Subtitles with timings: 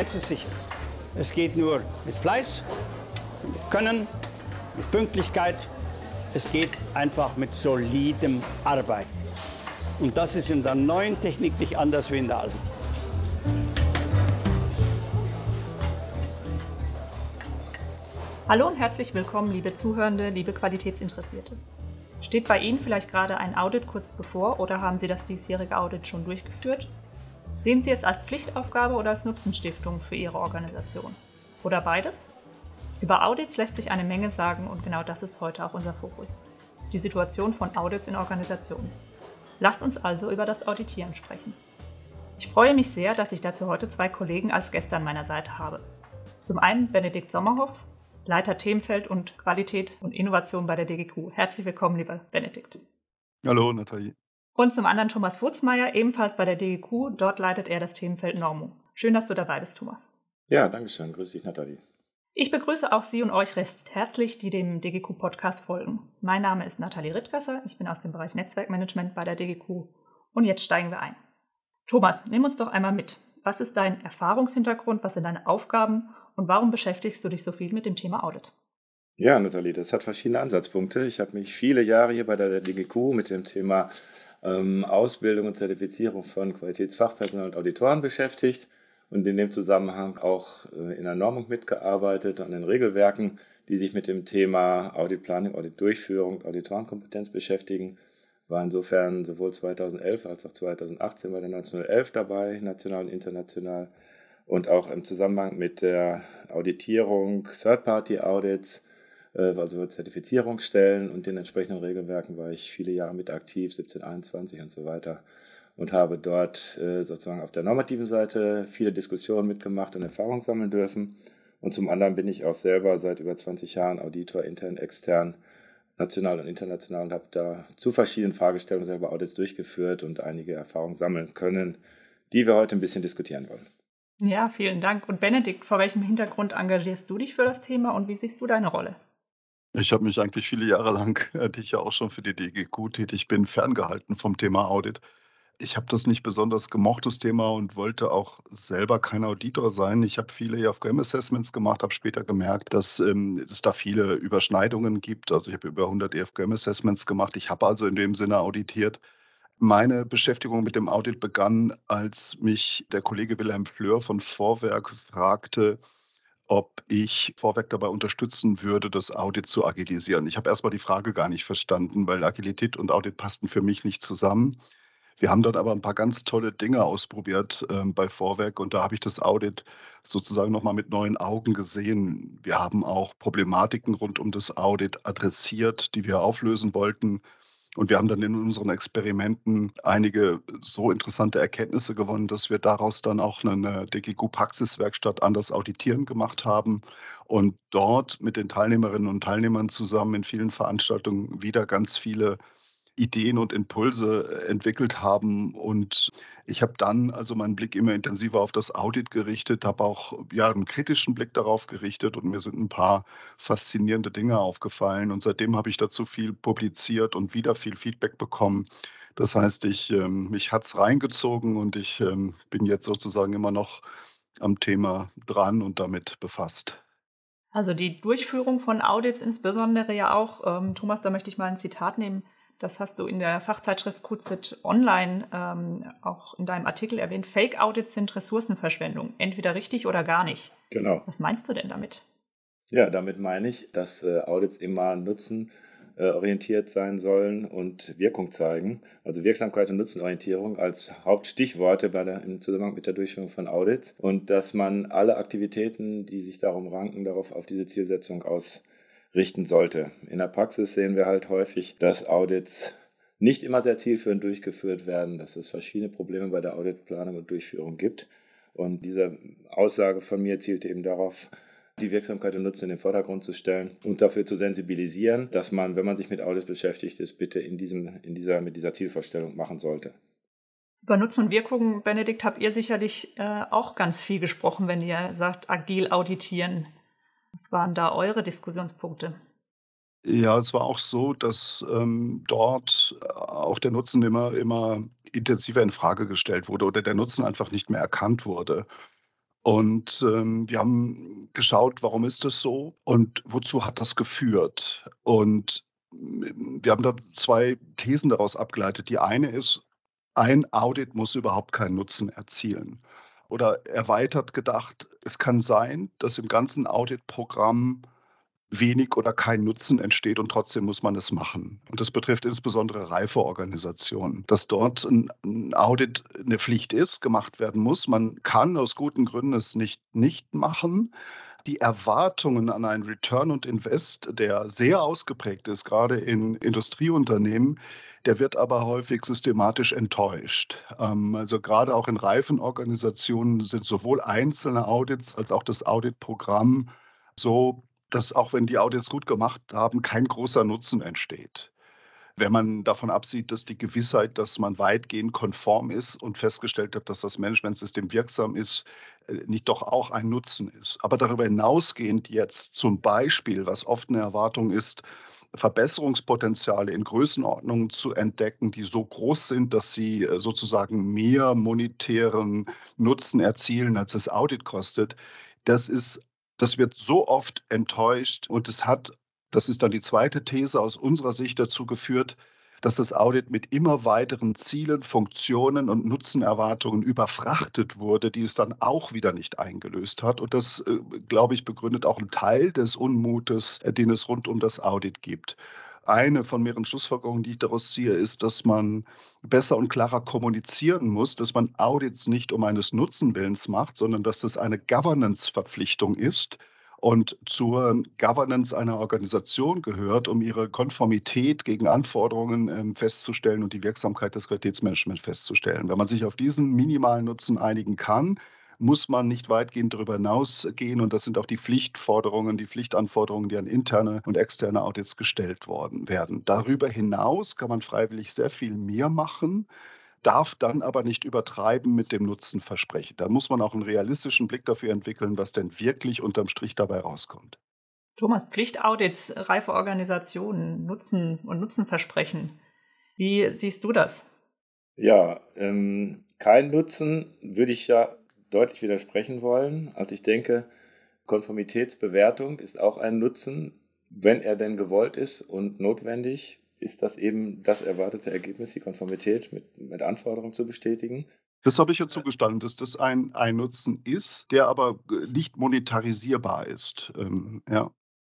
[0.00, 0.48] eins ist sicher.
[1.14, 2.62] Es geht nur mit Fleiß,
[3.42, 4.06] mit Können,
[4.74, 5.56] mit Pünktlichkeit.
[6.32, 9.10] Es geht einfach mit solidem Arbeiten.
[9.98, 12.58] Und das ist in der neuen Technik nicht anders wie in der alten.
[18.48, 21.58] Hallo und herzlich willkommen, liebe Zuhörende, liebe Qualitätsinteressierte.
[22.22, 26.08] Steht bei Ihnen vielleicht gerade ein Audit kurz bevor oder haben Sie das diesjährige Audit
[26.08, 26.88] schon durchgeführt?
[27.62, 31.14] Sehen Sie es als Pflichtaufgabe oder als Nutzenstiftung für Ihre Organisation?
[31.62, 32.26] Oder beides?
[33.02, 36.42] Über Audits lässt sich eine Menge sagen und genau das ist heute auch unser Fokus.
[36.90, 38.90] Die Situation von Audits in Organisationen.
[39.58, 41.52] Lasst uns also über das Auditieren sprechen.
[42.38, 45.58] Ich freue mich sehr, dass ich dazu heute zwei Kollegen als Gäste an meiner Seite
[45.58, 45.80] habe.
[46.42, 47.74] Zum einen Benedikt Sommerhoff,
[48.24, 51.32] Leiter Themenfeld und Qualität und Innovation bei der DGQ.
[51.32, 52.78] Herzlich willkommen, lieber Benedikt.
[53.46, 54.14] Hallo, Nathalie.
[54.60, 57.16] Und zum anderen Thomas Wurzmeier, ebenfalls bei der DGQ.
[57.16, 58.78] Dort leitet er das Themenfeld Normung.
[58.92, 60.12] Schön, dass du dabei bist, Thomas.
[60.48, 61.14] Ja, danke schön.
[61.14, 61.78] Grüß dich, Nathalie.
[62.34, 66.00] Ich begrüße auch Sie und euch recht herzlich, die dem DGQ-Podcast folgen.
[66.20, 67.62] Mein Name ist Nathalie Rittgasser.
[67.64, 69.86] Ich bin aus dem Bereich Netzwerkmanagement bei der DGQ.
[70.34, 71.16] Und jetzt steigen wir ein.
[71.86, 73.18] Thomas, nimm uns doch einmal mit.
[73.42, 75.02] Was ist dein Erfahrungshintergrund?
[75.02, 76.10] Was sind deine Aufgaben?
[76.36, 78.52] Und warum beschäftigst du dich so viel mit dem Thema Audit?
[79.16, 81.06] Ja, Nathalie, das hat verschiedene Ansatzpunkte.
[81.06, 83.88] Ich habe mich viele Jahre hier bei der DGQ mit dem Thema
[84.42, 88.68] ähm, Ausbildung und Zertifizierung von Qualitätsfachpersonal und Auditoren beschäftigt
[89.10, 93.38] und in dem Zusammenhang auch äh, in der Normung mitgearbeitet, an den Regelwerken,
[93.68, 97.98] die sich mit dem Thema Auditplanung, Auditdurchführung, Auditorenkompetenz beschäftigen.
[98.48, 103.88] War insofern sowohl 2011 als auch 2018 bei der 1911 dabei, national und international.
[104.46, 108.88] Und auch im Zusammenhang mit der Auditierung Third-Party-Audits
[109.38, 114.72] also Zertifizierungsstellen und den entsprechenden Regelwerken war ich viele Jahre mit aktiv, 17, 21 und
[114.72, 115.22] so weiter
[115.76, 120.70] und habe dort äh, sozusagen auf der normativen Seite viele Diskussionen mitgemacht und Erfahrung sammeln
[120.70, 121.16] dürfen.
[121.60, 125.34] Und zum anderen bin ich auch selber seit über 20 Jahren Auditor intern, extern,
[125.96, 130.94] national und international und habe da zu verschiedenen Fragestellungen selber Audits durchgeführt und einige Erfahrungen
[130.94, 131.78] sammeln können,
[132.32, 133.66] die wir heute ein bisschen diskutieren wollen.
[134.18, 135.08] Ja, vielen Dank.
[135.08, 138.46] Und Benedikt, vor welchem Hintergrund engagierst du dich für das Thema und wie siehst du
[138.46, 138.96] deine Rolle?
[139.72, 142.92] Ich habe mich eigentlich viele Jahre lang, die ich ja auch schon für die DGQ
[142.92, 145.00] tätig bin, ferngehalten vom Thema Audit.
[145.58, 150.02] Ich habe das nicht besonders gemocht, das Thema, und wollte auch selber kein Auditor sein.
[150.02, 155.30] Ich habe viele EFGM-Assessments gemacht, habe später gemerkt, dass ähm, es da viele Überschneidungen gibt.
[155.32, 157.36] Also ich habe über 100 EFGM-Assessments gemacht.
[157.36, 159.00] Ich habe also in dem Sinne auditiert.
[159.58, 165.78] Meine Beschäftigung mit dem Audit begann, als mich der Kollege Wilhelm Fleur von Vorwerk fragte,
[166.50, 170.26] ob ich Vorwerk dabei unterstützen würde, das Audit zu agilisieren.
[170.26, 173.84] Ich habe erstmal die Frage gar nicht verstanden, weil Agilität und Audit passten für mich
[173.84, 174.56] nicht zusammen.
[175.16, 178.82] Wir haben dort aber ein paar ganz tolle Dinge ausprobiert äh, bei Vorwerk und da
[178.82, 179.64] habe ich das Audit
[180.02, 182.40] sozusagen nochmal mit neuen Augen gesehen.
[182.42, 187.20] Wir haben auch Problematiken rund um das Audit adressiert, die wir auflösen wollten.
[187.76, 193.00] Und wir haben dann in unseren Experimenten einige so interessante Erkenntnisse gewonnen, dass wir daraus
[193.00, 196.82] dann auch eine DGQ-Praxiswerkstatt anders auditieren gemacht haben
[197.26, 202.38] und dort mit den Teilnehmerinnen und Teilnehmern zusammen in vielen Veranstaltungen wieder ganz viele
[203.00, 205.54] Ideen und Impulse äh, entwickelt haben.
[205.54, 206.10] Und
[206.44, 210.50] ich habe dann also meinen Blick immer intensiver auf das Audit gerichtet, habe auch ja,
[210.50, 213.04] einen kritischen Blick darauf gerichtet und mir sind ein paar
[213.38, 215.12] faszinierende Dinge aufgefallen.
[215.12, 218.66] Und seitdem habe ich dazu viel publiziert und wieder viel Feedback bekommen.
[219.14, 223.50] Das heißt, ich, ähm, mich hat es reingezogen und ich ähm, bin jetzt sozusagen immer
[223.50, 223.82] noch
[224.40, 226.74] am Thema dran und damit befasst.
[227.50, 231.58] Also die Durchführung von Audits insbesondere ja auch, ähm, Thomas, da möchte ich mal ein
[231.58, 232.22] Zitat nehmen,
[232.60, 237.26] das hast du in der Fachzeitschrift QZ Online ähm, auch in deinem Artikel erwähnt.
[237.26, 239.14] Fake-Audits sind Ressourcenverschwendung.
[239.16, 240.52] Entweder richtig oder gar nicht.
[240.68, 241.02] Genau.
[241.06, 242.04] Was meinst du denn damit?
[242.68, 248.82] Ja, damit meine ich, dass äh, Audits immer nutzenorientiert sein sollen und Wirkung zeigen.
[249.04, 253.92] Also Wirksamkeit und Nutzenorientierung als Hauptstichworte bei der, im Zusammenhang mit der Durchführung von Audits.
[253.98, 258.64] Und dass man alle Aktivitäten, die sich darum ranken, darauf auf diese Zielsetzung aus
[259.14, 259.90] richten sollte.
[260.08, 262.76] In der Praxis sehen wir halt häufig, dass Audits
[263.18, 267.76] nicht immer sehr zielführend durchgeführt werden, dass es verschiedene Probleme bei der Auditplanung und Durchführung
[267.76, 268.08] gibt.
[268.54, 269.16] Und diese
[269.50, 271.30] Aussage von mir zielte eben darauf,
[271.80, 275.76] die Wirksamkeit und Nutzen in den Vordergrund zu stellen und dafür zu sensibilisieren, dass man,
[275.76, 279.36] wenn man sich mit Audits beschäftigt, es bitte in diesem, in dieser, mit dieser Zielvorstellung
[279.36, 279.94] machen sollte.
[280.82, 285.12] Über Nutzen und Wirkung, Benedikt, habt ihr sicherlich äh, auch ganz viel gesprochen, wenn ihr
[285.14, 286.66] sagt, agil auditieren.
[287.32, 289.14] Was waren da eure Diskussionspunkte?
[290.04, 294.82] Ja, es war auch so, dass ähm, dort äh, auch der Nutzen immer, immer
[295.12, 298.66] intensiver in Frage gestellt wurde oder der Nutzen einfach nicht mehr erkannt wurde.
[299.42, 304.88] Und ähm, wir haben geschaut, warum ist das so und wozu hat das geführt.
[305.02, 308.88] Und wir haben da zwei Thesen daraus abgeleitet.
[308.88, 309.62] Die eine ist,
[310.14, 312.80] ein Audit muss überhaupt keinen Nutzen erzielen.
[313.30, 317.82] Oder erweitert gedacht, es kann sein, dass im ganzen Auditprogramm
[318.50, 321.60] wenig oder kein Nutzen entsteht und trotzdem muss man es machen.
[321.70, 327.86] Und das betrifft insbesondere Reifeorganisationen, dass dort ein Audit eine Pflicht ist, gemacht werden muss.
[327.86, 330.92] Man kann aus guten Gründen es nicht nicht machen.
[331.46, 337.58] Die Erwartungen an einen Return und Invest, der sehr ausgeprägt ist, gerade in Industrieunternehmen,
[338.06, 340.58] der wird aber häufig systematisch enttäuscht.
[340.78, 346.70] Ähm, also gerade auch in Reifenorganisationen sind sowohl einzelne Audits als auch das Auditprogramm
[347.20, 351.52] so dass auch wenn die Audits gut gemacht haben, kein großer Nutzen entsteht.
[352.16, 356.88] Wenn man davon absieht, dass die Gewissheit, dass man weitgehend konform ist und festgestellt hat,
[356.88, 358.64] dass das Managementsystem wirksam ist,
[359.08, 360.78] äh, nicht doch auch ein Nutzen ist.
[360.82, 364.82] Aber darüber hinausgehend jetzt zum Beispiel, was oft eine Erwartung ist,
[365.34, 372.46] Verbesserungspotenziale in Größenordnungen zu entdecken, die so groß sind, dass sie äh, sozusagen mehr monetären
[372.76, 374.96] Nutzen erzielen, als das Audit kostet,
[375.44, 376.00] das ist
[376.40, 378.92] das wird so oft enttäuscht und es hat,
[379.30, 382.16] das ist dann die zweite These aus unserer Sicht dazu geführt,
[382.60, 388.54] dass das Audit mit immer weiteren Zielen, Funktionen und Nutzenerwartungen überfrachtet wurde, die es dann
[388.60, 390.20] auch wieder nicht eingelöst hat.
[390.20, 390.78] Und das, äh,
[391.08, 395.00] glaube ich, begründet auch einen Teil des Unmutes, äh, den es rund um das Audit
[395.00, 395.36] gibt
[395.86, 398.84] eine von mehreren Schlussfolgerungen, die ich daraus ziehe, ist, dass man
[399.22, 404.20] besser und klarer kommunizieren muss, dass man Audits nicht um eines Nutzenwillens macht, sondern dass
[404.20, 406.38] das eine Governance-Verpflichtung ist
[406.80, 413.62] und zur Governance einer Organisation gehört, um ihre Konformität gegen Anforderungen ähm, festzustellen und die
[413.62, 415.68] Wirksamkeit des Qualitätsmanagements festzustellen.
[415.68, 418.18] Wenn man sich auf diesen minimalen Nutzen einigen kann,
[418.58, 420.80] muss man nicht weitgehend darüber hinausgehen.
[420.80, 425.48] Und das sind auch die Pflichtforderungen, die Pflichtanforderungen, die an interne und externe Audits gestellt
[425.48, 426.22] worden werden.
[426.24, 429.46] Darüber hinaus kann man freiwillig sehr viel mehr machen
[430.02, 432.96] darf dann aber nicht übertreiben mit dem Nutzenversprechen.
[432.96, 436.80] Da muss man auch einen realistischen Blick dafür entwickeln, was denn wirklich unterm Strich dabei
[436.80, 437.38] rauskommt.
[437.96, 442.40] Thomas, Pflichtaudits, reife Organisationen, Nutzen und Nutzenversprechen.
[442.96, 444.10] Wie siehst du das?
[444.76, 447.94] Ja, ähm, kein Nutzen würde ich ja
[448.30, 449.70] deutlich widersprechen wollen.
[449.74, 450.48] Also ich denke,
[451.04, 453.60] Konformitätsbewertung ist auch ein Nutzen,
[453.90, 459.32] wenn er denn gewollt ist und notwendig, ist das eben das erwartete Ergebnis, die Konformität
[459.32, 461.06] mit, mit Anforderungen zu bestätigen.
[461.42, 464.78] Das habe ich ja zugestanden, dass das ein, ein Nutzen ist, der aber
[465.10, 466.92] nicht monetarisierbar ist.
[466.98, 467.72] Ähm, ja.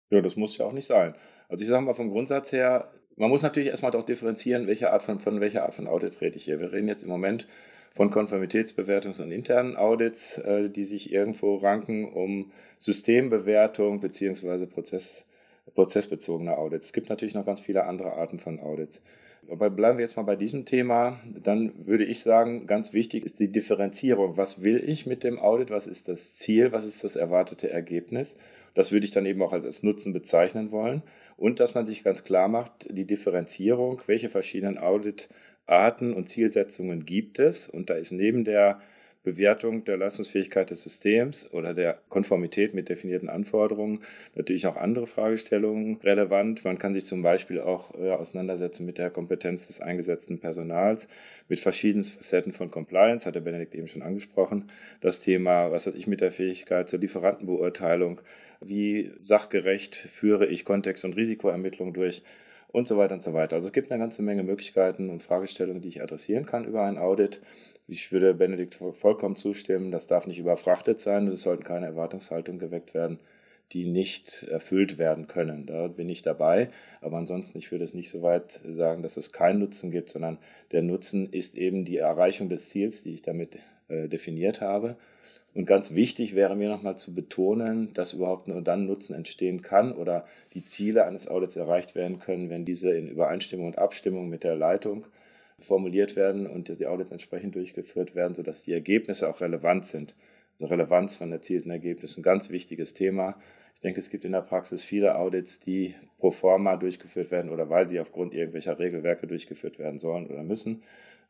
[0.09, 1.13] ja, das muss ja auch nicht sein.
[1.47, 5.03] Also ich sage mal vom Grundsatz her, man muss natürlich erstmal doch differenzieren, welche Art
[5.03, 6.59] von, von welcher Art von Audit rede ich hier.
[6.59, 7.47] Wir reden jetzt im Moment
[7.93, 15.29] von Konformitätsbewertungs- und internen Audits, äh, die sich irgendwo ranken um Systembewertung beziehungsweise Prozess,
[15.75, 16.87] prozessbezogene Audits.
[16.87, 19.03] Es gibt natürlich noch ganz viele andere Arten von Audits.
[19.49, 21.19] Aber bleiben wir jetzt mal bei diesem Thema.
[21.25, 24.37] Dann würde ich sagen, ganz wichtig ist die Differenzierung.
[24.37, 25.71] Was will ich mit dem Audit?
[25.71, 26.71] Was ist das Ziel?
[26.71, 28.39] Was ist das erwartete Ergebnis?
[28.73, 31.01] Das würde ich dann eben auch als Nutzen bezeichnen wollen.
[31.37, 35.29] Und dass man sich ganz klar macht, die Differenzierung, welche verschiedenen Audit
[35.65, 37.67] Arten und Zielsetzungen gibt es.
[37.67, 38.81] Und da ist neben der
[39.23, 44.01] Bewertung der Leistungsfähigkeit des Systems oder der Konformität mit definierten Anforderungen
[44.33, 46.65] natürlich auch andere Fragestellungen relevant.
[46.65, 51.07] Man kann sich zum Beispiel auch äh, auseinandersetzen mit der Kompetenz des eingesetzten Personals,
[51.47, 54.65] mit verschiedenen Facetten von Compliance, hat der Benedikt eben schon angesprochen.
[55.01, 58.21] Das Thema, was hat ich mit der Fähigkeit zur Lieferantenbeurteilung,
[58.59, 62.23] wie sachgerecht führe ich Kontext- und Risikoermittlung durch
[62.71, 63.55] und so weiter und so weiter.
[63.55, 66.97] Also es gibt eine ganze Menge Möglichkeiten und Fragestellungen, die ich adressieren kann über ein
[66.97, 67.41] Audit.
[67.91, 72.93] Ich würde Benedikt vollkommen zustimmen, das darf nicht überfrachtet sein, es sollten keine Erwartungshaltungen geweckt
[72.93, 73.19] werden,
[73.73, 75.65] die nicht erfüllt werden können.
[75.65, 76.69] Da bin ich dabei.
[77.01, 80.37] Aber ansonsten, ich würde es nicht so weit sagen, dass es keinen Nutzen gibt, sondern
[80.71, 84.95] der Nutzen ist eben die Erreichung des Ziels, die ich damit äh, definiert habe.
[85.53, 89.91] Und ganz wichtig wäre mir nochmal zu betonen, dass überhaupt nur dann Nutzen entstehen kann
[89.91, 94.45] oder die Ziele eines Audits erreicht werden können, wenn diese in Übereinstimmung und Abstimmung mit
[94.45, 95.07] der Leitung
[95.61, 100.15] formuliert werden und die Audits entsprechend durchgeführt werden, sodass die Ergebnisse auch relevant sind.
[100.53, 103.35] Also Relevanz von erzielten Ergebnissen, ein ganz wichtiges Thema.
[103.75, 107.69] Ich denke, es gibt in der Praxis viele Audits, die pro forma durchgeführt werden oder
[107.69, 110.83] weil sie aufgrund irgendwelcher Regelwerke durchgeführt werden sollen oder müssen.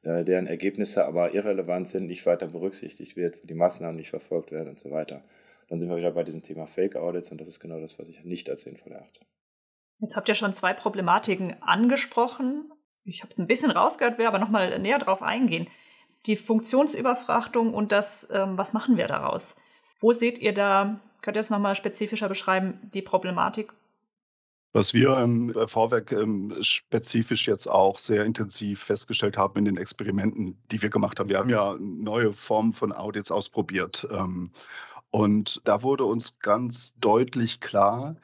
[0.04, 4.52] Äh, deren Ergebnisse aber irrelevant sind, nicht weiter berücksichtigt wird, wo die Maßnahmen nicht verfolgt
[4.52, 5.24] werden und so weiter.
[5.70, 8.10] Dann sind wir wieder bei diesem Thema Fake Audits und das ist genau das, was
[8.10, 9.22] ich nicht als sinnvoll erachte.
[10.00, 12.71] Jetzt habt ihr schon zwei Problematiken angesprochen.
[13.04, 15.68] Ich habe es ein bisschen rausgehört, will aber nochmal näher drauf eingehen.
[16.26, 19.56] Die Funktionsüberfrachtung und das, ähm, was machen wir daraus?
[20.00, 23.74] Wo seht ihr da, könnt ihr es nochmal spezifischer beschreiben, die Problematik?
[24.74, 29.76] Was wir ähm, bei Vorwerk ähm, spezifisch jetzt auch sehr intensiv festgestellt haben in den
[29.76, 31.28] Experimenten, die wir gemacht haben.
[31.28, 34.08] Wir haben ja neue Formen von Audits ausprobiert.
[34.12, 34.52] Ähm,
[35.12, 38.16] und da wurde uns ganz deutlich klar,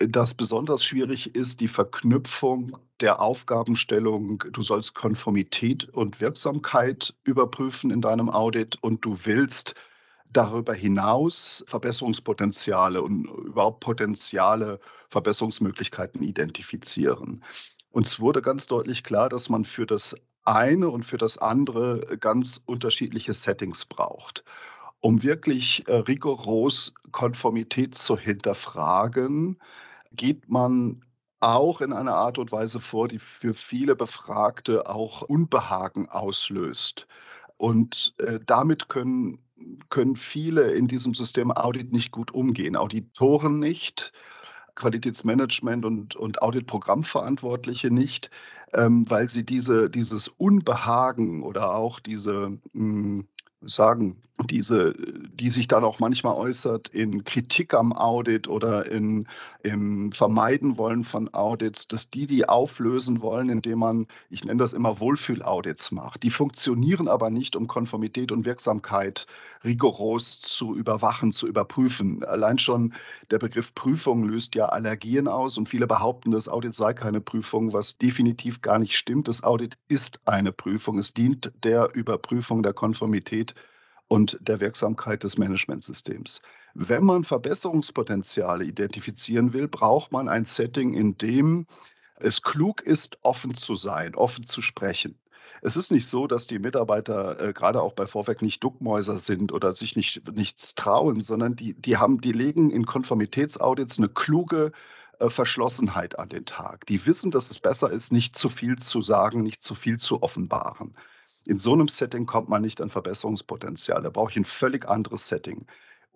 [0.00, 8.00] dass besonders schwierig ist die Verknüpfung der Aufgabenstellung, du sollst Konformität und Wirksamkeit überprüfen in
[8.00, 9.74] deinem Audit und du willst
[10.32, 17.44] darüber hinaus Verbesserungspotenziale und überhaupt potenziale Verbesserungsmöglichkeiten identifizieren.
[17.90, 22.60] Uns wurde ganz deutlich klar, dass man für das eine und für das andere ganz
[22.66, 24.44] unterschiedliche Settings braucht.
[25.04, 29.58] Um wirklich äh, rigoros Konformität zu hinterfragen,
[30.12, 31.04] geht man
[31.40, 37.06] auch in einer Art und Weise vor, die für viele Befragte auch Unbehagen auslöst.
[37.58, 39.42] Und äh, damit können,
[39.90, 42.74] können viele in diesem System Audit nicht gut umgehen.
[42.74, 44.10] Auditoren nicht,
[44.74, 48.30] Qualitätsmanagement und, und Auditprogrammverantwortliche nicht,
[48.72, 53.28] ähm, weil sie diese, dieses Unbehagen oder auch diese mh, hm,
[53.66, 54.94] sagen, diese,
[55.32, 59.28] die sich dann auch manchmal äußert in Kritik am Audit oder in,
[59.62, 64.72] im Vermeiden wollen von Audits, dass die die auflösen wollen, indem man, ich nenne das
[64.72, 66.24] immer Wohlfühl-Audits macht.
[66.24, 69.26] Die funktionieren aber nicht, um Konformität und Wirksamkeit
[69.64, 72.24] rigoros zu überwachen, zu überprüfen.
[72.24, 72.92] Allein schon
[73.30, 77.72] der Begriff Prüfung löst ja Allergien aus und viele behaupten, das Audit sei keine Prüfung,
[77.72, 79.28] was definitiv gar nicht stimmt.
[79.28, 80.98] Das Audit ist eine Prüfung.
[80.98, 83.54] Es dient der Überprüfung der Konformität
[84.14, 86.40] und der Wirksamkeit des Managementsystems.
[86.74, 91.66] Wenn man Verbesserungspotenziale identifizieren will, braucht man ein Setting, in dem
[92.20, 95.18] es klug ist, offen zu sein, offen zu sprechen.
[95.62, 99.50] Es ist nicht so, dass die Mitarbeiter äh, gerade auch bei Vorwerk nicht Duckmäuser sind
[99.50, 104.70] oder sich nicht, nichts trauen, sondern die, die, haben, die legen in Konformitätsaudits eine kluge
[105.18, 106.86] äh, Verschlossenheit an den Tag.
[106.86, 110.22] Die wissen, dass es besser ist, nicht zu viel zu sagen, nicht zu viel zu
[110.22, 110.94] offenbaren.
[111.46, 114.02] In so einem Setting kommt man nicht an Verbesserungspotenzial.
[114.02, 115.66] Da brauche ich ein völlig anderes Setting.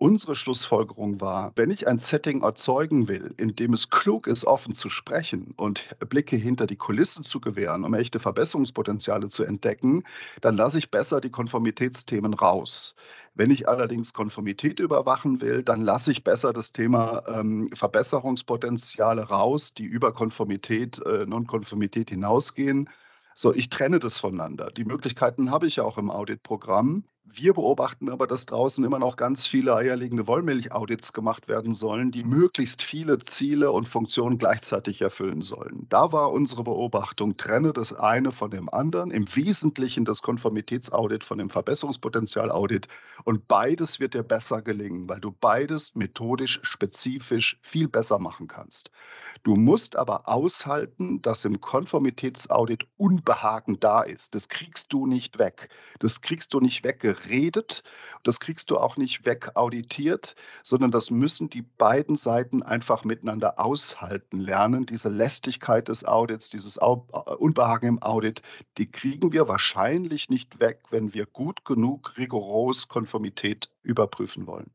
[0.01, 4.73] Unsere Schlussfolgerung war, wenn ich ein Setting erzeugen will, in dem es klug ist, offen
[4.73, 10.03] zu sprechen und Blicke hinter die Kulissen zu gewähren, um echte Verbesserungspotenziale zu entdecken,
[10.39, 12.95] dann lasse ich besser die Konformitätsthemen raus.
[13.35, 19.73] Wenn ich allerdings Konformität überwachen will, dann lasse ich besser das Thema ähm, Verbesserungspotenziale raus,
[19.73, 22.89] die über Konformität, äh, Non-Konformität hinausgehen
[23.35, 24.71] so, ich trenne das voneinander.
[24.71, 27.05] Die Möglichkeiten habe ich ja auch im Auditprogramm.
[27.31, 32.23] Wir beobachten aber, dass draußen immer noch ganz viele eierlegende Wollmilch-Audits gemacht werden sollen, die
[32.23, 35.85] möglichst viele Ziele und Funktionen gleichzeitig erfüllen sollen.
[35.89, 41.37] Da war unsere Beobachtung, trenne das eine von dem anderen, im Wesentlichen das Konformitätsaudit von
[41.37, 42.87] dem Verbesserungspotenzial-Audit
[43.25, 48.89] und beides wird dir besser gelingen, weil du beides methodisch, spezifisch viel besser machen kannst.
[49.43, 54.33] Du musst aber aushalten, dass im Konformitätsaudit Unbehagen da ist.
[54.33, 55.69] Das kriegst du nicht weg.
[55.99, 57.83] Das kriegst du nicht weggeredet geredet.
[58.23, 64.39] Das kriegst du auch nicht wegauditiert, sondern das müssen die beiden Seiten einfach miteinander aushalten
[64.39, 64.85] lernen.
[64.85, 68.41] Diese Lästigkeit des Audits, dieses äh, Unbehagen im Audit,
[68.77, 74.71] die kriegen wir wahrscheinlich nicht weg, wenn wir gut genug rigoros Konformität überprüfen wollen.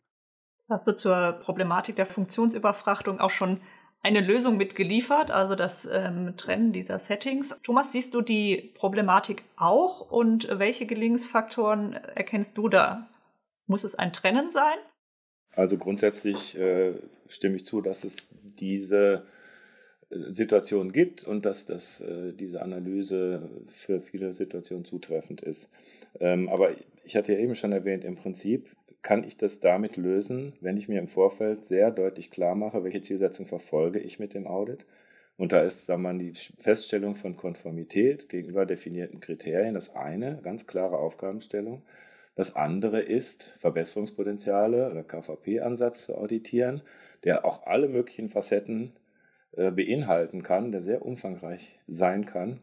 [0.70, 3.60] Hast du zur Problematik der Funktionsüberfrachtung auch schon
[4.04, 7.56] eine Lösung mitgeliefert, also das ähm, Trennen dieser Settings.
[7.62, 13.08] Thomas, siehst du die Problematik auch und welche Gelingensfaktoren erkennst du da?
[13.66, 14.76] Muss es ein Trennen sein?
[15.56, 16.92] Also grundsätzlich äh,
[17.28, 19.25] stimme ich zu, dass es diese
[20.11, 25.73] äh, Situation gibt und dass das, äh, diese Analyse für viele Situationen zutreffend ist.
[26.20, 26.73] Ähm, aber
[27.04, 28.68] ich hatte ja eben schon erwähnt, im Prinzip
[29.04, 33.02] kann ich das damit lösen, wenn ich mir im Vorfeld sehr deutlich klar mache, welche
[33.02, 34.87] Zielsetzung verfolge ich mit dem Audit.
[35.37, 40.40] Und da ist sagen wir, mal, die Feststellung von Konformität gegenüber definierten Kriterien das eine,
[40.42, 41.82] ganz klare Aufgabenstellung.
[42.34, 46.80] Das andere ist, Verbesserungspotenziale oder KVP-Ansatz zu auditieren,
[47.25, 48.94] der auch alle möglichen Facetten
[49.52, 52.62] äh, beinhalten kann, der sehr umfangreich sein kann.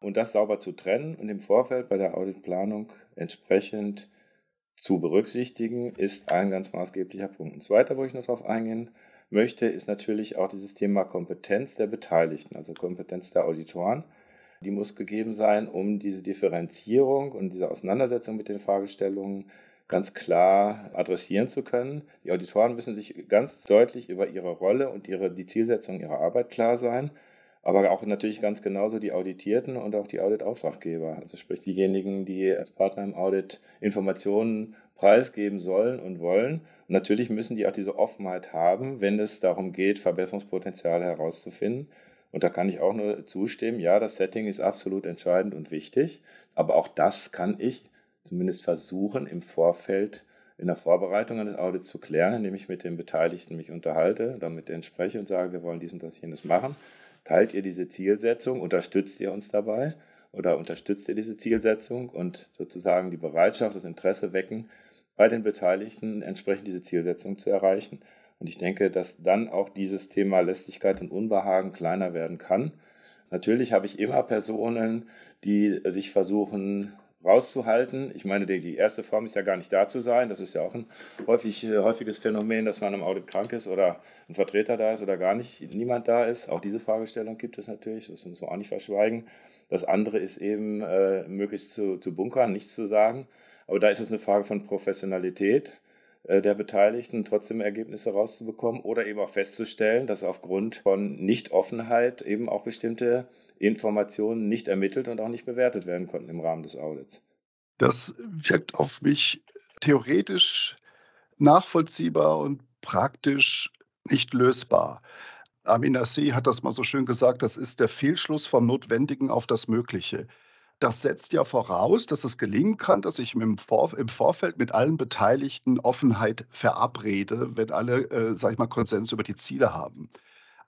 [0.00, 4.10] Und das sauber zu trennen und im Vorfeld bei der Auditplanung entsprechend
[4.82, 7.54] zu berücksichtigen, ist ein ganz maßgeblicher Punkt.
[7.54, 8.90] Ein zweiter, wo ich noch darauf eingehen
[9.30, 14.02] möchte, ist natürlich auch dieses Thema Kompetenz der Beteiligten, also Kompetenz der Auditoren.
[14.60, 19.44] Die muss gegeben sein, um diese Differenzierung und diese Auseinandersetzung mit den Fragestellungen
[19.86, 22.02] ganz klar adressieren zu können.
[22.24, 26.50] Die Auditoren müssen sich ganz deutlich über ihre Rolle und ihre, die Zielsetzung ihrer Arbeit
[26.50, 27.12] klar sein
[27.62, 32.50] aber auch natürlich ganz genauso die Auditierten und auch die Auditauftraggeber, also sprich diejenigen, die
[32.52, 36.62] als Partner im Audit Informationen preisgeben sollen und wollen.
[36.88, 41.88] Und natürlich müssen die auch diese Offenheit haben, wenn es darum geht, Verbesserungspotenziale herauszufinden.
[42.32, 46.22] Und da kann ich auch nur zustimmen, ja, das Setting ist absolut entscheidend und wichtig,
[46.54, 47.84] aber auch das kann ich
[48.24, 50.24] zumindest versuchen, im Vorfeld
[50.58, 54.54] in der Vorbereitung eines Audits zu klären, indem ich mit den Beteiligten mich unterhalte, dann
[54.54, 56.76] mit denen spreche und sage, wir wollen dies und das jenes machen.
[57.24, 58.60] Teilt ihr diese Zielsetzung?
[58.60, 59.94] Unterstützt ihr uns dabei?
[60.32, 64.70] Oder unterstützt ihr diese Zielsetzung und sozusagen die Bereitschaft, das Interesse wecken,
[65.16, 68.00] bei den Beteiligten entsprechend diese Zielsetzung zu erreichen?
[68.38, 72.72] Und ich denke, dass dann auch dieses Thema Lästigkeit und Unbehagen kleiner werden kann.
[73.30, 75.08] Natürlich habe ich immer Personen,
[75.44, 76.92] die sich versuchen
[77.24, 78.12] rauszuhalten.
[78.14, 80.28] Ich meine, die, die, erste Form ist ja gar nicht da zu sein.
[80.28, 80.86] Das ist ja auch ein
[81.26, 85.02] häufig, äh, häufiges Phänomen, dass man im Audit krank ist oder ein Vertreter da ist
[85.02, 86.48] oder gar nicht niemand da ist.
[86.48, 89.26] Auch diese Fragestellung gibt es natürlich, das muss man auch nicht verschweigen.
[89.68, 93.26] Das andere ist eben, äh, möglichst zu, zu bunkern, nichts zu sagen.
[93.66, 95.78] Aber da ist es eine Frage von Professionalität
[96.24, 102.48] äh, der Beteiligten, trotzdem Ergebnisse rauszubekommen oder eben auch festzustellen, dass aufgrund von Nichtoffenheit eben
[102.48, 103.26] auch bestimmte
[103.62, 107.28] Informationen nicht ermittelt und auch nicht bewertet werden konnten im Rahmen des Audits.
[107.78, 109.44] Das wirkt auf mich
[109.80, 110.74] theoretisch
[111.38, 113.70] nachvollziehbar und praktisch
[114.04, 115.00] nicht lösbar.
[115.62, 119.46] Amin Nassi hat das mal so schön gesagt, das ist der Fehlschluss vom Notwendigen auf
[119.46, 120.26] das Mögliche.
[120.80, 124.74] Das setzt ja voraus, dass es gelingen kann, dass ich im, Vor im Vorfeld mit
[124.74, 130.10] allen Beteiligten Offenheit verabrede, wenn alle, äh, sag ich mal, Konsens über die Ziele haben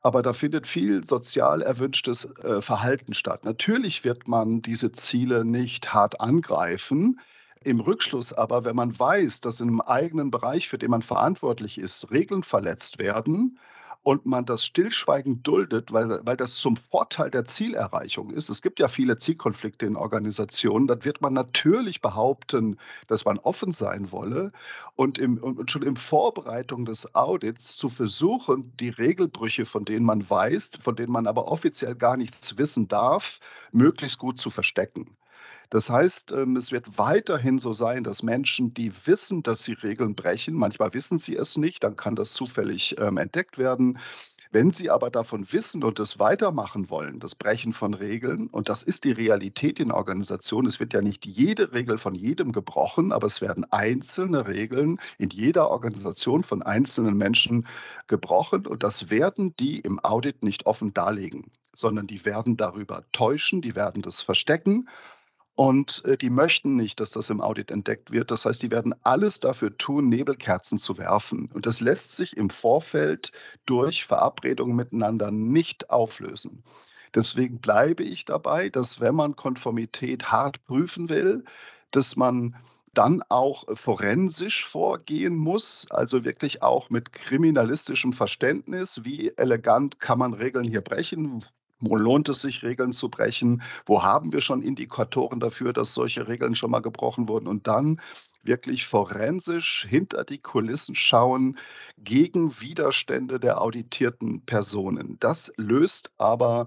[0.05, 3.45] aber da findet viel sozial erwünschtes äh, Verhalten statt.
[3.45, 7.19] Natürlich wird man diese Ziele nicht hart angreifen.
[7.65, 11.79] Im Rückschluss aber, wenn man weiß, dass in einem eigenen Bereich, für den man verantwortlich
[11.79, 13.59] ist, Regeln verletzt werden,
[14.05, 18.51] und man das stillschweigend duldet, weil, weil das zum Vorteil der Zielerreichung ist.
[18.51, 20.87] Es gibt ja viele Zielkonflikte in Organisationen.
[20.87, 24.53] Dann wird man natürlich behaupten, dass man offen sein wolle
[24.95, 30.29] und, im, und schon in Vorbereitung des Audits zu versuchen, die Regelbrüche, von denen man
[30.29, 33.41] weiß, von denen man aber offiziell gar nichts wissen darf,
[33.73, 35.17] möglichst gut zu verstecken.
[35.75, 40.15] Das heißt, ähm, es wird weiterhin so sein, dass Menschen, die wissen, dass sie Regeln
[40.15, 43.99] brechen, manchmal wissen sie es nicht, dann kann das zufällig ähm, entdeckt werden.
[44.53, 48.85] Wenn Sie aber davon wissen und es weitermachen wollen, das Brechen von Regeln, und das
[48.85, 53.27] ist die Realität in Organisationen, es wird ja nicht jede Regel von jedem gebrochen, aber
[53.27, 57.67] es werden einzelne Regeln in jeder Organisation von einzelnen Menschen
[58.07, 63.61] gebrochen und das werden die im Audit nicht offen darlegen, sondern die werden darüber täuschen,
[63.61, 64.87] die werden das verstecken
[65.55, 68.31] und äh, die möchten nicht, dass das im Audit entdeckt wird.
[68.31, 71.49] Das heißt, die werden alles dafür tun, Nebelkerzen zu werfen.
[71.53, 73.31] Und das lässt sich im Vorfeld
[73.65, 76.65] durch Verabredungen miteinander nicht auflösen.
[77.15, 81.45] Deswegen bleibe ich dabei, dass wenn man Konformität hart prüfen will,
[81.93, 82.57] dass man
[82.93, 90.35] dann auch forensisch vorgehen muss, also wirklich auch mit kriminalistischem Verständnis, wie elegant kann man
[90.35, 91.45] Regeln hier brechen,
[91.81, 93.63] lohnt es sich, Regeln zu brechen?
[93.87, 97.47] Wo haben wir schon Indikatoren dafür, dass solche Regeln schon mal gebrochen wurden?
[97.47, 98.01] Und dann
[98.43, 101.59] wirklich forensisch hinter die Kulissen schauen
[101.99, 105.17] gegen Widerstände der auditierten Personen.
[105.21, 106.67] Das löst aber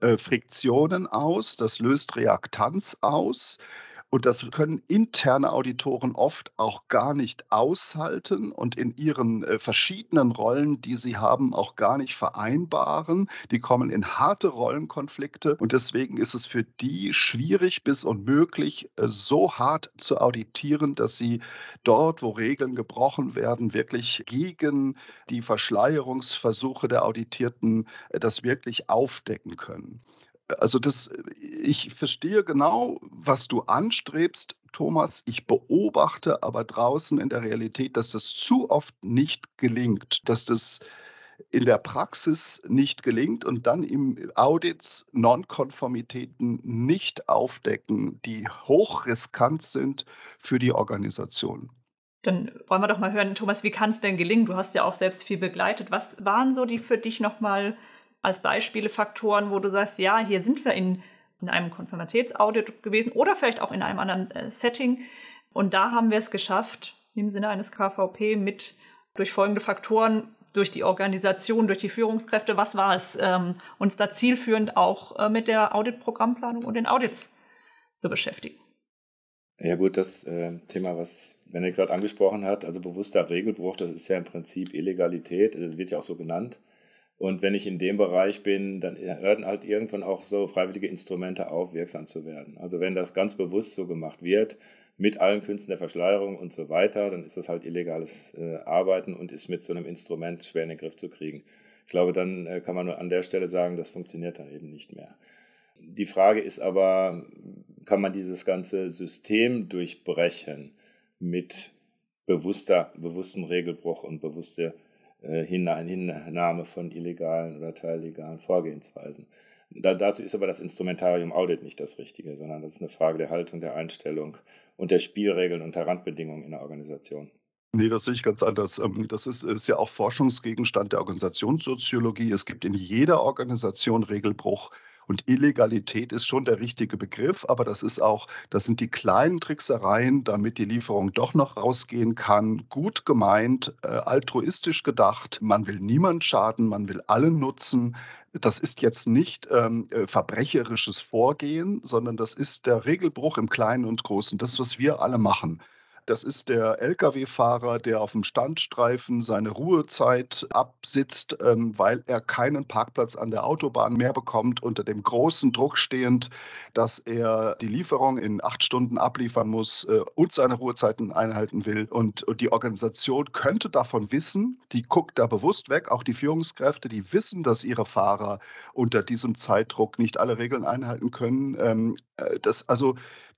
[0.00, 3.58] äh, Friktionen aus, das löst Reaktanz aus.
[4.08, 10.30] Und das können interne Auditoren oft auch gar nicht aushalten und in ihren äh, verschiedenen
[10.30, 13.28] Rollen, die sie haben, auch gar nicht vereinbaren.
[13.50, 19.08] Die kommen in harte Rollenkonflikte und deswegen ist es für die schwierig bis unmöglich, äh,
[19.08, 21.40] so hart zu auditieren, dass sie
[21.82, 24.96] dort, wo Regeln gebrochen werden, wirklich gegen
[25.30, 30.00] die Verschleierungsversuche der Auditierten äh, das wirklich aufdecken können.
[30.58, 35.22] Also das, ich verstehe genau, was du anstrebst, Thomas.
[35.26, 40.78] Ich beobachte aber draußen in der Realität, dass das zu oft nicht gelingt, dass das
[41.50, 50.04] in der Praxis nicht gelingt und dann im Audits Nonkonformitäten nicht aufdecken, die hochriskant sind
[50.38, 51.70] für die Organisation.
[52.22, 54.46] Dann wollen wir doch mal hören, Thomas, wie kann es denn gelingen?
[54.46, 55.90] Du hast ja auch selbst viel begleitet.
[55.90, 57.76] Was waren so die für dich nochmal
[58.22, 61.02] als Beispiele Faktoren, wo du sagst, ja, hier sind wir in,
[61.40, 65.04] in einem Konformitätsaudit gewesen oder vielleicht auch in einem anderen äh, Setting.
[65.52, 68.76] Und da haben wir es geschafft, im Sinne eines KVP mit
[69.14, 74.10] durch folgende Faktoren, durch die Organisation, durch die Führungskräfte, was war es, ähm, uns da
[74.10, 77.32] zielführend auch äh, mit der Auditprogrammplanung und den Audits
[77.98, 78.58] zu beschäftigen.
[79.58, 84.06] Ja gut, das äh, Thema, was Benedikt gerade angesprochen hat, also bewusster Regelbruch, das ist
[84.08, 86.58] ja im Prinzip Illegalität, äh, wird ja auch so genannt.
[87.18, 91.50] Und wenn ich in dem Bereich bin, dann hören halt irgendwann auch so freiwillige Instrumente
[91.50, 92.58] auf, wirksam zu werden.
[92.58, 94.58] Also wenn das ganz bewusst so gemacht wird,
[94.98, 99.14] mit allen Künsten der Verschleierung und so weiter, dann ist das halt illegales äh, Arbeiten
[99.14, 101.42] und ist mit so einem Instrument schwer in den Griff zu kriegen.
[101.86, 104.70] Ich glaube, dann äh, kann man nur an der Stelle sagen, das funktioniert dann eben
[104.70, 105.14] nicht mehr.
[105.78, 107.26] Die Frage ist aber,
[107.84, 110.72] kann man dieses ganze System durchbrechen
[111.18, 111.72] mit
[112.24, 114.74] bewusster, bewusstem Regelbruch und bewusster
[115.20, 119.26] Hinnahme von illegalen oder teillegalen Vorgehensweisen?
[119.70, 123.18] Da, dazu ist aber das Instrumentarium Audit nicht das Richtige, sondern das ist eine Frage
[123.18, 124.36] der Haltung, der Einstellung
[124.76, 127.30] und der Spielregeln und der Randbedingungen in der Organisation.
[127.72, 128.78] Nee, das sehe ich ganz anders.
[128.78, 132.30] Ähm, das ist, ist, ja auch Forschungsgegenstand der Organisationssoziologie.
[132.30, 134.70] Es gibt in jeder Organisation Regelbruch.
[135.06, 139.40] Und Illegalität ist schon der richtige Begriff, aber das ist auch, das sind die kleinen
[139.40, 142.66] Tricksereien, damit die Lieferung doch noch rausgehen kann.
[142.68, 145.38] Gut gemeint, äh, altruistisch gedacht.
[145.40, 147.96] Man will niemand schaden, man will allen nutzen.
[148.32, 153.84] Das ist jetzt nicht ähm, äh, verbrecherisches Vorgehen, sondern das ist der Regelbruch im Kleinen
[153.84, 154.38] und Großen.
[154.38, 155.62] Das, was wir alle machen.
[156.06, 162.64] Das ist der Lkw-Fahrer, der auf dem Standstreifen seine Ruhezeit absitzt, ähm, weil er keinen
[162.64, 166.30] Parkplatz an der Autobahn mehr bekommt, unter dem großen Druck stehend,
[166.74, 171.88] dass er die Lieferung in acht Stunden abliefern muss äh, und seine Ruhezeiten einhalten will.
[171.90, 176.88] Und, und die Organisation könnte davon wissen, die guckt da bewusst weg, auch die Führungskräfte,
[176.88, 178.38] die wissen, dass ihre Fahrer
[178.74, 181.56] unter diesem Zeitdruck nicht alle Regeln einhalten können.
[181.58, 182.94] Ähm, äh, das, also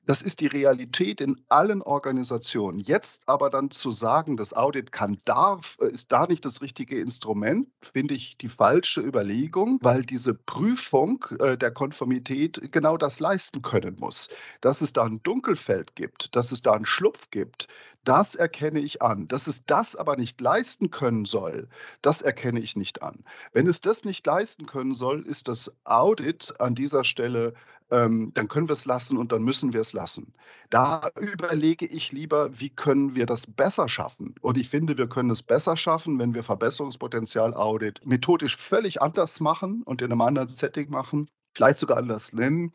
[0.08, 2.80] das ist die Realität in allen Organisationen.
[2.80, 6.98] Jetzt aber dann zu sagen, das Audit kann darf, äh, ist da nicht das richtige
[6.98, 13.60] Instrument, finde ich die falsche Überlegung, weil diese Prüfung äh, der Konformität genau das leisten
[13.60, 14.30] können muss.
[14.62, 17.68] Dass es da ein Dunkelfeld gibt, dass es da einen Schlupf gibt,
[18.04, 19.28] das erkenne ich an.
[19.28, 21.68] Dass es das aber nicht leisten können soll,
[22.00, 23.24] das erkenne ich nicht an.
[23.52, 27.52] Wenn es das nicht leisten können soll, ist das Audit an dieser Stelle
[27.90, 30.35] ähm, dann können wir es lassen und dann müssen wir es lassen.
[30.70, 34.35] Da überlege ich lieber, wie können wir das besser schaffen.
[34.40, 39.83] Und ich finde, wir können es besser schaffen, wenn wir Verbesserungspotenzial-Audit methodisch völlig anders machen
[39.85, 42.72] und in einem anderen Setting machen, vielleicht sogar anders nennen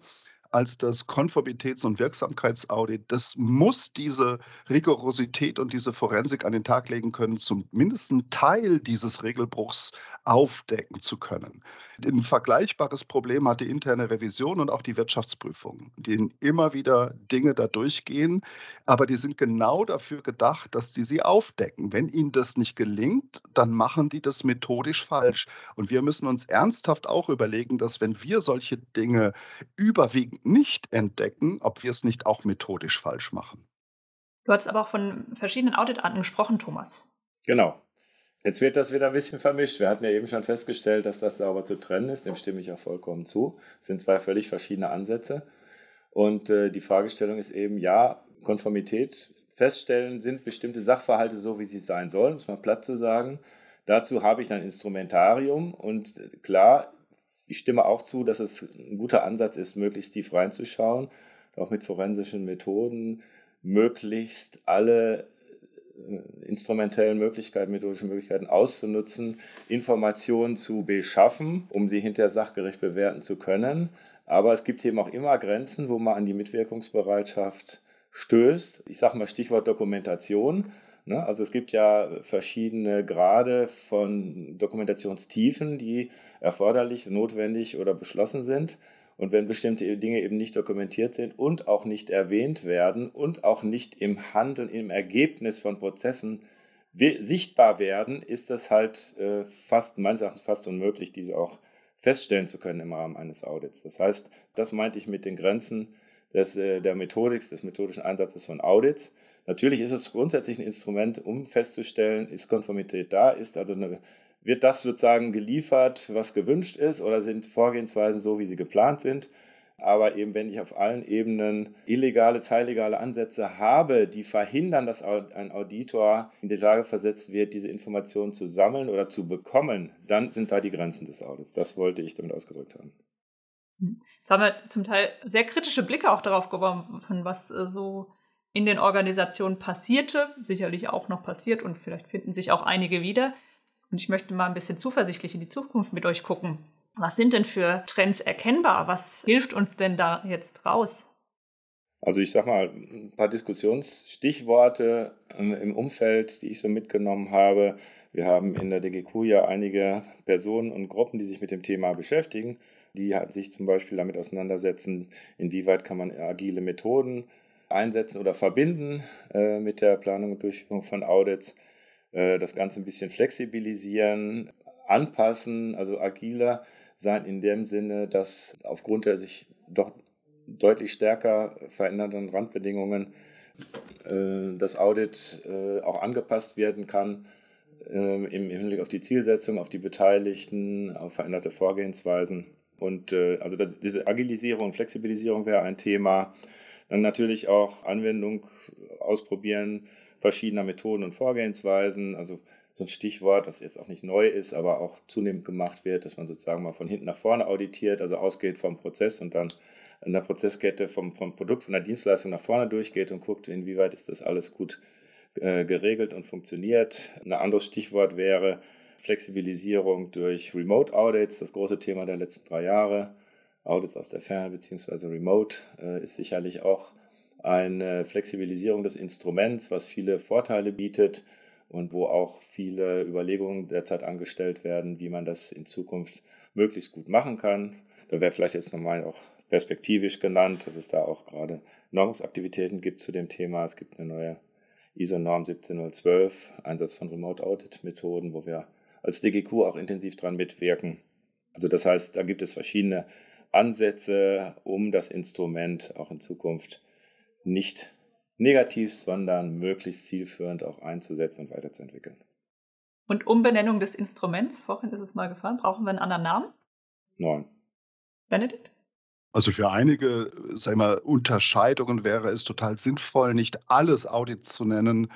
[0.54, 3.06] als das Konformitäts- und Wirksamkeitsaudit.
[3.08, 4.40] Das muss diese
[4.70, 9.92] Rigorosität und diese Forensik an den Tag legen können, zumindest einen Teil dieses Regelbruchs
[10.26, 11.64] aufdecken zu können.
[12.06, 17.54] Ein vergleichbares Problem hat die interne Revision und auch die Wirtschaftsprüfung, denen immer wieder Dinge
[17.54, 18.42] da durchgehen,
[18.86, 21.94] aber die sind genau dafür gedacht, dass die sie aufdecken.
[21.94, 25.48] Wenn ihnen das nicht gelingt, dann machen die das methodisch falsch.
[25.76, 29.34] Und wir müssen uns ernsthaft auch überlegen, dass wenn wir solche Dinge
[29.76, 33.68] überwiegend nicht entdecken, ob wir es nicht auch methodisch falsch machen.
[34.46, 37.08] Du hast aber auch von verschiedenen Auditarten gesprochen, Thomas.
[37.46, 37.80] Genau.
[38.44, 39.80] Jetzt wird das wieder ein bisschen vermischt.
[39.80, 42.26] Wir hatten ja eben schon festgestellt, dass das sauber zu trennen ist.
[42.26, 43.58] Dem stimme ich auch vollkommen zu.
[43.80, 45.48] Es sind zwei völlig verschiedene Ansätze.
[46.12, 51.80] Und äh, die Fragestellung ist eben, ja, Konformität feststellen, sind bestimmte Sachverhalte so, wie sie
[51.80, 53.40] sein sollen, muss man platt zu sagen.
[53.86, 56.93] Dazu habe ich ein Instrumentarium und klar,
[57.54, 61.08] ich stimme auch zu, dass es ein guter Ansatz ist, möglichst tief reinzuschauen,
[61.56, 63.22] auch mit forensischen Methoden,
[63.62, 65.28] möglichst alle
[65.96, 69.40] äh, instrumentellen Möglichkeiten, methodischen Möglichkeiten auszunutzen,
[69.70, 73.90] Informationen zu beschaffen, um sie hinter sachgerecht bewerten zu können.
[74.26, 78.86] Aber es gibt eben auch immer Grenzen, wo man an die Mitwirkungsbereitschaft stößt.
[78.88, 80.72] Ich sage mal Stichwort Dokumentation.
[81.06, 81.26] Ne?
[81.26, 88.78] Also es gibt ja verschiedene Grade von Dokumentationstiefen, die erforderlich, notwendig oder beschlossen sind.
[89.16, 93.64] Und wenn bestimmte Dinge eben nicht dokumentiert sind und auch nicht erwähnt werden und auch
[93.64, 96.42] nicht im Hand und im Ergebnis von Prozessen
[96.96, 101.60] sichtbar werden, ist es halt äh, fast, meines Erachtens fast unmöglich, diese auch
[102.00, 103.84] feststellen zu können im Rahmen eines Audits.
[103.84, 105.96] Das heißt, das meinte ich mit den Grenzen
[106.34, 109.16] des, äh, der Methodik, des methodischen Einsatzes von Audits.
[109.46, 114.00] Natürlich ist es grundsätzlich ein Instrument, um festzustellen, ist Konformität da, ist also eine,
[114.42, 119.30] wird das sozusagen geliefert, was gewünscht ist, oder sind Vorgehensweisen so, wie sie geplant sind.
[119.78, 125.52] Aber eben, wenn ich auf allen Ebenen illegale, teillegale Ansätze habe, die verhindern, dass ein
[125.52, 130.54] Auditor in die Lage versetzt wird, diese Informationen zu sammeln oder zu bekommen, dann sind
[130.54, 131.52] da die Grenzen des Audits.
[131.52, 132.94] Das wollte ich damit ausgedrückt haben.
[133.80, 138.14] Jetzt haben wir zum Teil sehr kritische Blicke auch darauf geworfen, was äh, so
[138.54, 143.34] in den Organisationen passierte, sicherlich auch noch passiert und vielleicht finden sich auch einige wieder.
[143.92, 146.60] Und ich möchte mal ein bisschen zuversichtlich in die Zukunft mit euch gucken.
[146.96, 148.88] Was sind denn für Trends erkennbar?
[148.88, 151.10] Was hilft uns denn da jetzt raus?
[152.02, 157.78] Also ich sage mal ein paar Diskussionsstichworte ähm, im Umfeld, die ich so mitgenommen habe.
[158.12, 161.94] Wir haben in der DGQ ja einige Personen und Gruppen, die sich mit dem Thema
[161.94, 162.58] beschäftigen,
[162.94, 167.24] die sich zum Beispiel damit auseinandersetzen, inwieweit kann man agile Methoden
[167.74, 171.58] einsetzen oder verbinden äh, mit der Planung und Durchführung von Audits,
[172.12, 174.52] äh, das Ganze ein bisschen flexibilisieren,
[174.88, 176.66] anpassen, also agiler
[176.98, 179.92] sein in dem Sinne, dass aufgrund der sich doch
[180.48, 183.14] deutlich stärker verändernden Randbedingungen
[184.06, 187.26] äh, das Audit äh, auch angepasst werden kann
[187.90, 192.46] äh, im Hinblick auf die Zielsetzung, auf die Beteiligten, auf veränderte Vorgehensweisen.
[192.80, 196.34] Und also diese Agilisierung und Flexibilisierung wäre ein Thema.
[196.94, 198.46] Dann natürlich auch Anwendung
[199.00, 199.88] ausprobieren
[200.20, 202.14] verschiedener Methoden und Vorgehensweisen.
[202.14, 202.40] Also
[202.76, 206.18] so ein Stichwort, das jetzt auch nicht neu ist, aber auch zunehmend gemacht wird, dass
[206.18, 209.48] man sozusagen mal von hinten nach vorne auditiert, also ausgeht vom Prozess und dann
[210.06, 213.96] in der Prozesskette vom, vom Produkt, von der Dienstleistung nach vorne durchgeht und guckt, inwieweit
[213.96, 214.80] ist das alles gut
[215.42, 217.14] äh, geregelt und funktioniert.
[217.26, 218.62] Ein anderes Stichwort wäre
[218.98, 223.16] Flexibilisierung durch Remote Audits, das große Thema der letzten drei Jahre.
[223.64, 225.08] Audits aus der Ferne bzw.
[225.08, 226.92] Remote äh, ist sicherlich auch
[227.44, 231.24] eine Flexibilisierung des Instruments, was viele Vorteile bietet
[231.70, 236.24] und wo auch viele Überlegungen derzeit angestellt werden, wie man das in Zukunft
[236.54, 237.76] möglichst gut machen kann.
[238.10, 239.18] Da wäre vielleicht jetzt nochmal auch
[239.50, 243.64] perspektivisch genannt, dass es da auch gerade Normungsaktivitäten gibt zu dem Thema.
[243.66, 244.38] Es gibt eine neue
[244.96, 248.68] ISO-Norm 17012, Einsatz von Remote-Audit-Methoden, wo wir
[249.02, 251.00] als DGQ auch intensiv dran mitwirken.
[251.54, 253.06] Also das heißt, da gibt es verschiedene
[253.54, 256.82] Ansätze, um das Instrument auch in Zukunft
[257.44, 257.94] nicht
[258.38, 262.18] negativ, sondern möglichst zielführend auch einzusetzen und weiterzuentwickeln.
[263.08, 266.54] Und Umbenennung des Instruments, vorhin ist es mal gefallen, brauchen wir einen anderen Namen?
[267.18, 267.46] Nein.
[268.30, 268.72] Benedikt?
[269.34, 275.12] Also für einige sag mal, Unterscheidungen wäre es total sinnvoll, nicht alles Audit zu nennen,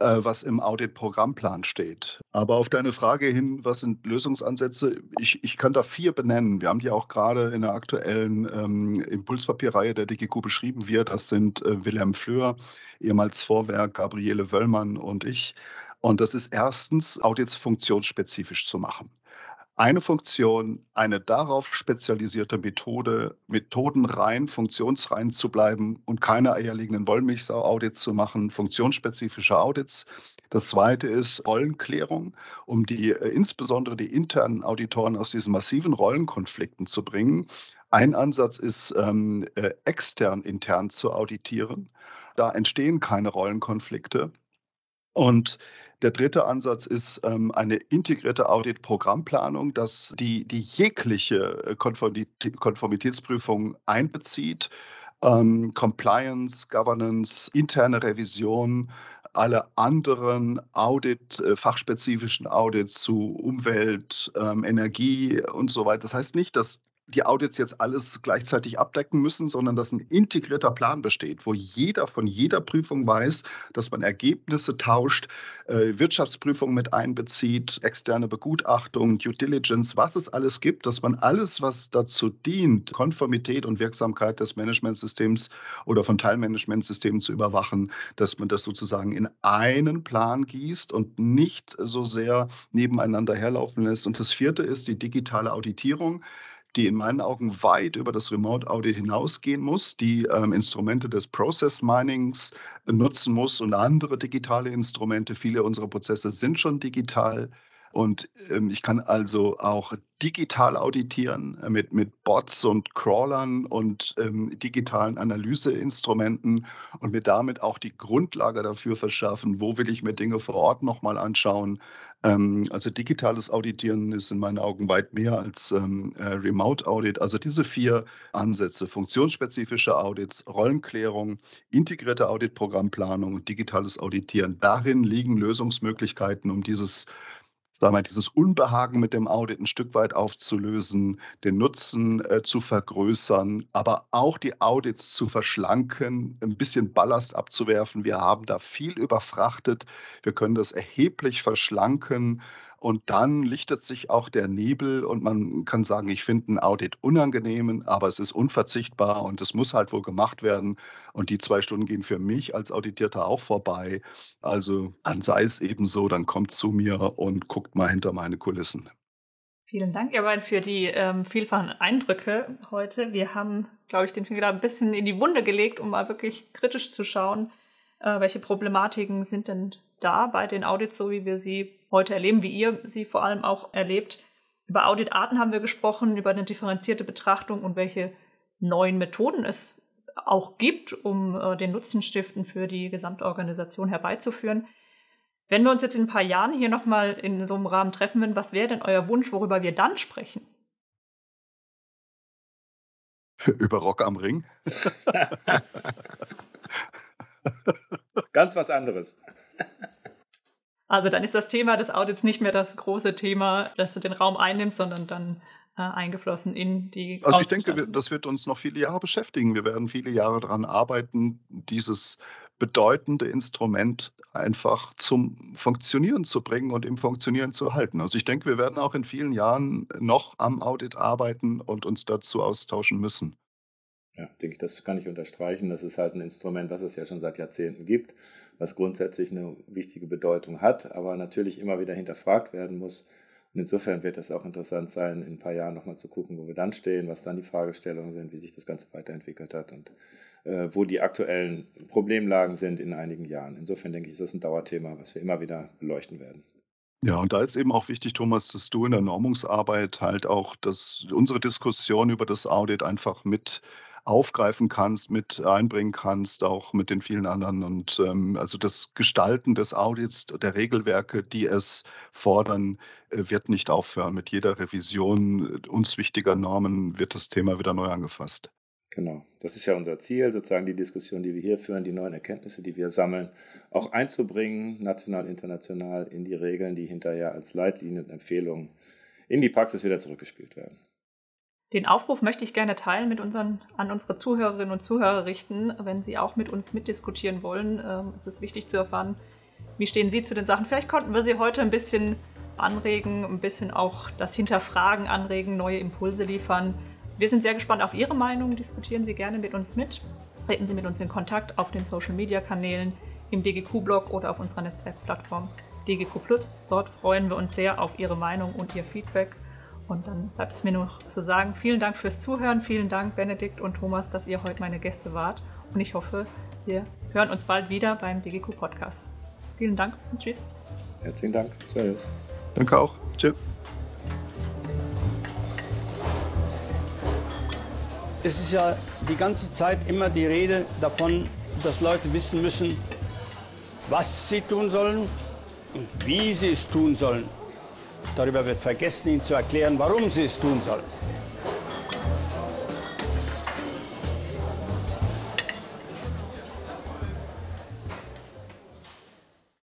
[0.00, 2.20] was im Audit-Programmplan steht.
[2.32, 4.96] Aber auf deine Frage hin, was sind Lösungsansätze?
[5.18, 6.60] Ich, ich kann da vier benennen.
[6.60, 10.88] Wir haben die auch gerade in der aktuellen ähm, Impulspapierreihe der DGQ beschrieben.
[10.88, 12.56] Wir, das sind äh, Wilhelm Fleur,
[13.00, 15.54] ehemals Vorwerk, Gabriele Wöllmann und ich.
[16.00, 19.10] Und das ist erstens, Audits funktionsspezifisch zu machen
[19.76, 28.14] eine Funktion, eine darauf spezialisierte Methode, methodenrein, funktionsrein zu bleiben und keine eierlegenden Wollmilchsau-Audits zu
[28.14, 30.06] machen, funktionsspezifische Audits.
[30.48, 36.86] Das zweite ist Rollenklärung, um die äh, insbesondere die internen Auditoren aus diesen massiven Rollenkonflikten
[36.86, 37.46] zu bringen.
[37.90, 41.90] Ein Ansatz ist, ähm, äh, extern intern zu auditieren.
[42.36, 44.32] Da entstehen keine Rollenkonflikte.
[45.14, 45.58] Und
[46.02, 54.68] der dritte Ansatz ist ähm, eine integrierte Audit-Programmplanung, dass die, die jegliche äh, Konformitätsprüfung einbezieht.
[55.22, 58.90] Ähm, Compliance, Governance, interne Revision,
[59.32, 66.02] alle anderen Audit, äh, fachspezifischen Audits zu Umwelt, ähm, Energie und so weiter.
[66.02, 70.70] Das heißt nicht, dass die Audits jetzt alles gleichzeitig abdecken müssen, sondern dass ein integrierter
[70.70, 73.42] Plan besteht, wo jeder von jeder Prüfung weiß,
[73.74, 75.28] dass man Ergebnisse tauscht,
[75.66, 81.60] äh, Wirtschaftsprüfung mit einbezieht, externe Begutachtung, Due Diligence, was es alles gibt, dass man alles,
[81.60, 85.50] was dazu dient, Konformität und Wirksamkeit des Managementsystems
[85.84, 91.76] oder von Teilmanagementsystemen zu überwachen, dass man das sozusagen in einen Plan gießt und nicht
[91.78, 94.06] so sehr nebeneinander herlaufen lässt.
[94.06, 96.22] Und das vierte ist die digitale Auditierung
[96.76, 101.26] die in meinen Augen weit über das Remote Audit hinausgehen muss, die ähm, Instrumente des
[101.26, 102.52] Process Minings
[102.86, 105.34] nutzen muss und andere digitale Instrumente.
[105.34, 107.50] Viele unserer Prozesse sind schon digital.
[107.94, 114.16] Und ähm, ich kann also auch digital auditieren äh, mit, mit Bots und Crawlern und
[114.18, 116.66] ähm, digitalen Analyseinstrumenten
[116.98, 120.82] und mir damit auch die Grundlage dafür verschaffen, wo will ich mir Dinge vor Ort
[120.82, 121.80] nochmal anschauen.
[122.24, 127.22] Ähm, also digitales Auditieren ist in meinen Augen weit mehr als ähm, äh, Remote Audit.
[127.22, 131.38] Also diese vier Ansätze, funktionsspezifische Audits, Rollenklärung,
[131.70, 137.06] integrierte Auditprogrammplanung und digitales Auditieren, darin liegen Lösungsmöglichkeiten, um dieses
[137.84, 142.62] sagen wir, dieses Unbehagen mit dem Audit ein Stück weit aufzulösen, den Nutzen äh, zu
[142.62, 148.02] vergrößern, aber auch die Audits zu verschlanken, ein bisschen Ballast abzuwerfen.
[148.02, 149.84] Wir haben da viel überfrachtet.
[150.22, 152.40] Wir können das erheblich verschlanken
[152.84, 156.96] und dann lichtet sich auch der Nebel und man kann sagen, ich finde ein Audit
[157.00, 160.76] unangenehm, aber es ist unverzichtbar und es muss halt wohl gemacht werden.
[161.14, 164.02] Und die zwei Stunden gehen für mich als Auditierter auch vorbei.
[164.42, 168.36] Also dann sei es eben so, dann kommt zu mir und guckt mal hinter meine
[168.36, 168.90] Kulissen.
[169.64, 173.14] Vielen Dank, ihr beiden, für die ähm, vielfachen Eindrücke heute.
[173.14, 176.10] Wir haben, glaube ich, den Finger da ein bisschen in die Wunde gelegt, um mal
[176.10, 177.50] wirklich kritisch zu schauen,
[178.00, 182.42] äh, welche Problematiken sind denn da bei den Audits, so wie wir sie heute erleben,
[182.42, 184.22] wie ihr sie vor allem auch erlebt.
[184.66, 188.12] Über Auditarten haben wir gesprochen, über eine differenzierte Betrachtung und welche
[188.58, 189.80] neuen Methoden es
[190.16, 194.66] auch gibt, um äh, den Nutzenstiften für die Gesamtorganisation herbeizuführen.
[195.48, 198.20] Wenn wir uns jetzt in ein paar Jahren hier nochmal in so einem Rahmen treffen
[198.20, 200.46] würden, was wäre denn euer Wunsch, worüber wir dann sprechen?
[203.46, 204.44] Über Rock am Ring?
[208.32, 209.18] Ganz was anderes.
[210.88, 214.36] Also dann ist das Thema des Audits nicht mehr das große Thema, das den Raum
[214.36, 215.42] einnimmt, sondern dann
[215.76, 217.20] äh, eingeflossen in die.
[217.24, 219.54] Also ich denke, das wird uns noch viele Jahre beschäftigen.
[219.54, 222.18] Wir werden viele Jahre daran arbeiten, dieses
[222.58, 228.00] bedeutende Instrument einfach zum Funktionieren zu bringen und im Funktionieren zu halten.
[228.00, 232.04] Also ich denke, wir werden auch in vielen Jahren noch am Audit arbeiten und uns
[232.04, 233.36] dazu austauschen müssen.
[234.16, 235.70] Ja, denke ich, das kann ich unterstreichen.
[235.70, 238.14] Das ist halt ein Instrument, was es ja schon seit Jahrzehnten gibt,
[238.58, 243.10] was grundsätzlich eine wichtige Bedeutung hat, aber natürlich immer wieder hinterfragt werden muss.
[243.54, 246.46] Und insofern wird es auch interessant sein, in ein paar Jahren nochmal zu gucken, wo
[246.46, 249.90] wir dann stehen, was dann die Fragestellungen sind, wie sich das Ganze weiterentwickelt hat und
[250.44, 253.56] äh, wo die aktuellen Problemlagen sind in einigen Jahren.
[253.56, 256.42] Insofern denke ich, ist das ein Dauerthema, was wir immer wieder beleuchten werden.
[257.04, 260.56] Ja, und da ist eben auch wichtig, Thomas, dass du in der Normungsarbeit halt auch
[260.56, 263.60] dass unsere Diskussion über das Audit einfach mit
[264.04, 267.62] aufgreifen kannst, mit einbringen kannst, auch mit den vielen anderen.
[267.62, 272.78] Und ähm, also das Gestalten des Audits, der Regelwerke, die es fordern,
[273.10, 274.14] äh, wird nicht aufhören.
[274.14, 278.50] Mit jeder Revision uns wichtiger Normen wird das Thema wieder neu angefasst.
[278.90, 282.12] Genau, das ist ja unser Ziel, sozusagen die Diskussion, die wir hier führen, die neuen
[282.12, 283.28] Erkenntnisse, die wir sammeln,
[283.70, 288.68] auch einzubringen, national, international, in die Regeln, die hinterher als Leitlinien und Empfehlungen
[289.28, 290.76] in die Praxis wieder zurückgespielt werden.
[291.72, 296.02] Den Aufruf möchte ich gerne teilen mit unseren, an unsere Zuhörerinnen und Zuhörer richten, wenn
[296.02, 297.82] Sie auch mit uns mitdiskutieren wollen.
[297.84, 299.16] Ähm, es ist wichtig zu erfahren,
[299.78, 300.66] wie stehen Sie zu den Sachen.
[300.66, 302.16] Vielleicht konnten wir Sie heute ein bisschen
[302.56, 306.74] anregen, ein bisschen auch das Hinterfragen anregen, neue Impulse liefern.
[307.18, 308.54] Wir sind sehr gespannt auf Ihre Meinung.
[308.54, 310.00] Diskutieren Sie gerne mit uns mit.
[310.46, 312.92] Treten Sie mit uns in Kontakt auf den Social Media Kanälen,
[313.30, 315.48] im DGQ-Blog oder auf unserer Netzwerkplattform
[315.88, 316.16] DGQ.
[316.68, 319.34] Dort freuen wir uns sehr auf Ihre Meinung und Ihr Feedback.
[319.86, 322.62] Und dann bleibt es mir nur noch zu sagen, vielen Dank fürs Zuhören.
[322.62, 325.42] Vielen Dank, Benedikt und Thomas, dass ihr heute meine Gäste wart.
[325.74, 326.26] Und ich hoffe,
[326.64, 329.02] wir hören uns bald wieder beim DGQ Podcast.
[329.58, 330.42] Vielen Dank und tschüss.
[331.02, 331.50] Herzlichen Dank.
[331.68, 332.12] Tschüss.
[332.54, 332.94] Danke auch.
[333.18, 333.34] Tschüss.
[338.22, 338.74] Es ist ja
[339.06, 341.28] die ganze Zeit immer die Rede davon,
[341.62, 342.76] dass Leute wissen müssen,
[343.90, 345.06] was sie tun sollen
[345.74, 347.28] und wie sie es tun sollen.
[348.16, 350.82] Darüber wird vergessen, ihnen zu erklären, warum sie es tun sollen.